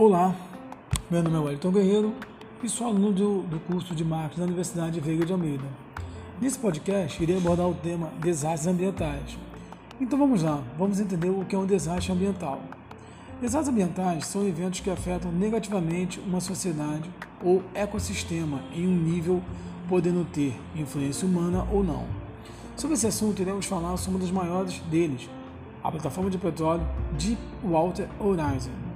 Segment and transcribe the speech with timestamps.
[0.00, 0.32] Olá,
[1.10, 2.14] meu nome é Wellington Guerreiro
[2.62, 5.64] e sou aluno do, do curso de marketing da Universidade Veiga de Almeida.
[6.40, 9.36] Nesse podcast, irei abordar o tema desastres ambientais.
[10.00, 12.60] Então vamos lá, vamos entender o que é um desastre ambiental.
[13.40, 17.10] Desastres ambientais são eventos que afetam negativamente uma sociedade
[17.42, 19.42] ou ecossistema em um nível
[19.88, 22.06] podendo ter influência humana ou não.
[22.76, 25.28] Sobre esse assunto, iremos falar sobre uma das maiores deles,
[25.82, 26.86] a plataforma de petróleo
[27.18, 28.87] Deepwater Horizon.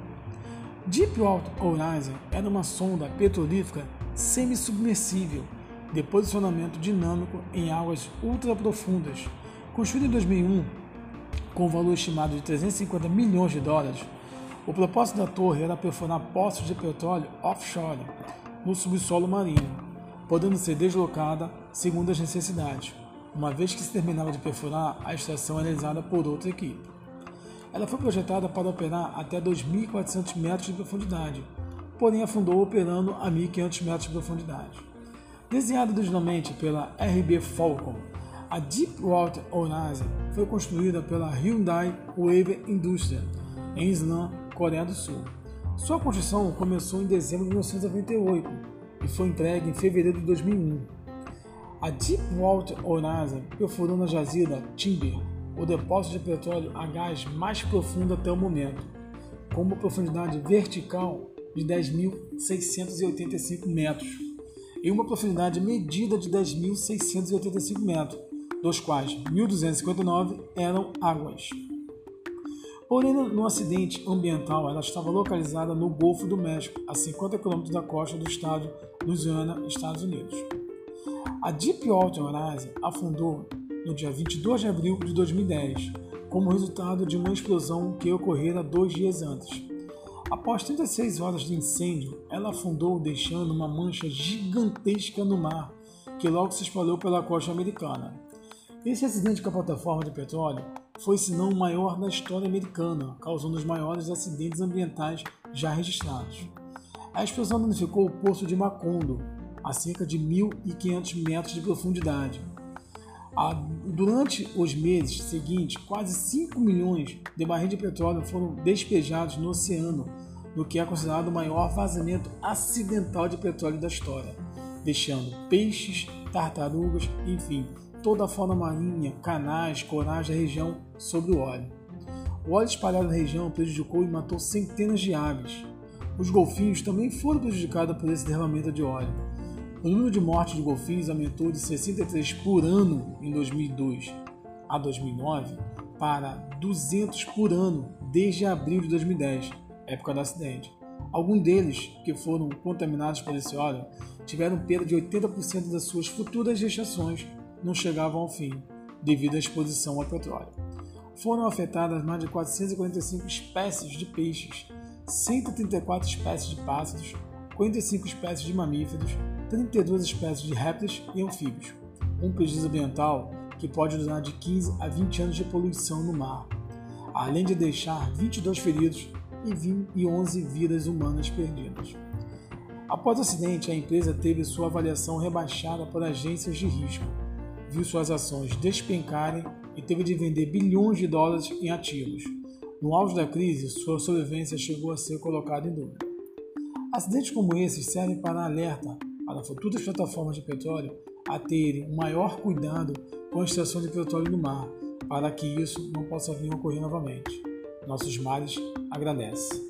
[0.87, 5.45] Deepwater Horizon era uma sonda petrolífera semi-submersível
[5.93, 9.29] de posicionamento dinâmico em águas ultraprofundas,
[9.75, 10.65] construída em 2001
[11.55, 14.05] com um valor estimado de 350 milhões de dólares.
[14.67, 18.01] O propósito da torre era perfurar poços de petróleo offshore
[18.65, 19.69] no subsolo marinho,
[20.29, 22.95] podendo ser deslocada segundo as necessidades.
[23.35, 26.79] Uma vez que se terminava de perfurar, a extração era realizada por outra equipe.
[27.73, 31.43] Ela foi projetada para operar até 2.400 metros de profundidade,
[31.99, 34.81] porém afundou operando a 1.500 metros de profundidade.
[35.49, 37.95] Desenhada originalmente pela RB Falcon,
[38.51, 43.23] a Deepwater Horizon foi construída pela Hyundai Wave Industries
[43.75, 45.25] em Islam, Coreia do Sul.
[45.77, 48.51] Sua construção começou em dezembro de 1998
[49.05, 50.81] e foi entregue em fevereiro de 2001.
[51.81, 55.19] A Deepwater Horizon perfurou na jazida Timber,
[55.57, 58.85] o depósito de petróleo a gás mais profundo até o momento,
[59.55, 64.11] com uma profundidade vertical de 10.685 metros
[64.83, 68.21] e uma profundidade medida de 10.685 metros,
[68.63, 71.51] dos quais 1.259 eram águas.
[72.89, 77.81] Porém, no acidente ambiental, ela estava localizada no Golfo do México, a 50 km da
[77.81, 78.71] costa do estado
[79.03, 80.35] Louisiana, Estados Unidos.
[81.43, 83.49] A Deepwater Horizon afundou
[83.85, 85.93] no dia 22 de abril de 2010,
[86.29, 89.63] como resultado de uma explosão que ocorrera dois dias antes.
[90.31, 95.73] Após 36 horas de incêndio, ela afundou, deixando uma mancha gigantesca no mar,
[96.19, 98.19] que logo se espalhou pela costa americana.
[98.85, 100.65] Esse acidente com a plataforma de petróleo
[100.99, 106.47] foi, se não o maior da história americana, causando os maiores acidentes ambientais já registrados.
[107.13, 109.19] A explosão danificou o porto de Macondo,
[109.63, 112.41] a cerca de 1.500 metros de profundidade.
[113.87, 120.07] Durante os meses seguintes, quase 5 milhões de barris de petróleo foram despejados no oceano,
[120.55, 124.37] no que é considerado o maior vazamento acidental de petróleo da história,
[124.85, 127.67] deixando peixes, tartarugas, enfim,
[128.03, 131.71] toda a fauna marinha, canais, corais da região sob o óleo.
[132.47, 135.65] O óleo espalhado na região prejudicou e matou centenas de aves.
[136.19, 139.13] Os golfinhos também foram prejudicados por esse derramamento de óleo.
[139.85, 144.15] O número de mortes de golfinhos aumentou de 63 por ano em 2002
[144.69, 145.59] a 2009
[145.99, 149.51] para 200 por ano desde abril de 2010,
[149.89, 150.73] época do acidente.
[151.11, 153.85] Alguns deles, que foram contaminados por esse óleo,
[154.25, 157.27] tiveram perda de 80% das suas futuras gestações,
[157.61, 158.63] não chegavam ao fim,
[159.03, 160.53] devido à exposição ao petróleo.
[161.17, 164.69] Foram afetadas mais de 445 espécies de peixes,
[165.09, 167.15] 134 espécies de pássaros,
[167.57, 169.11] 45 espécies de mamíferos,
[169.53, 171.75] 32 espécies de répteis e anfíbios.
[172.23, 176.49] Um prejuízo ambiental que pode durar de 15 a 20 anos de poluição no mar,
[177.13, 179.07] além de deixar 22 feridos
[179.95, 181.95] e 11 vidas humanas perdidas.
[182.89, 187.05] Após o acidente, a empresa teve sua avaliação rebaixada por agências de risco,
[187.69, 189.45] viu suas ações despencarem
[189.77, 192.25] e teve de vender bilhões de dólares em ativos.
[192.81, 195.99] No auge da crise, sua sobrevivência chegou a ser colocada em dúvida.
[196.95, 200.97] Acidentes como esses servem para alerta para futuras plataformas de petróleo
[201.29, 202.93] a terem um maior cuidado
[203.31, 204.69] com a extração de petróleo no mar,
[205.09, 207.43] para que isso não possa vir a ocorrer novamente.
[207.87, 208.57] Nossos mares
[208.91, 209.61] agradecem.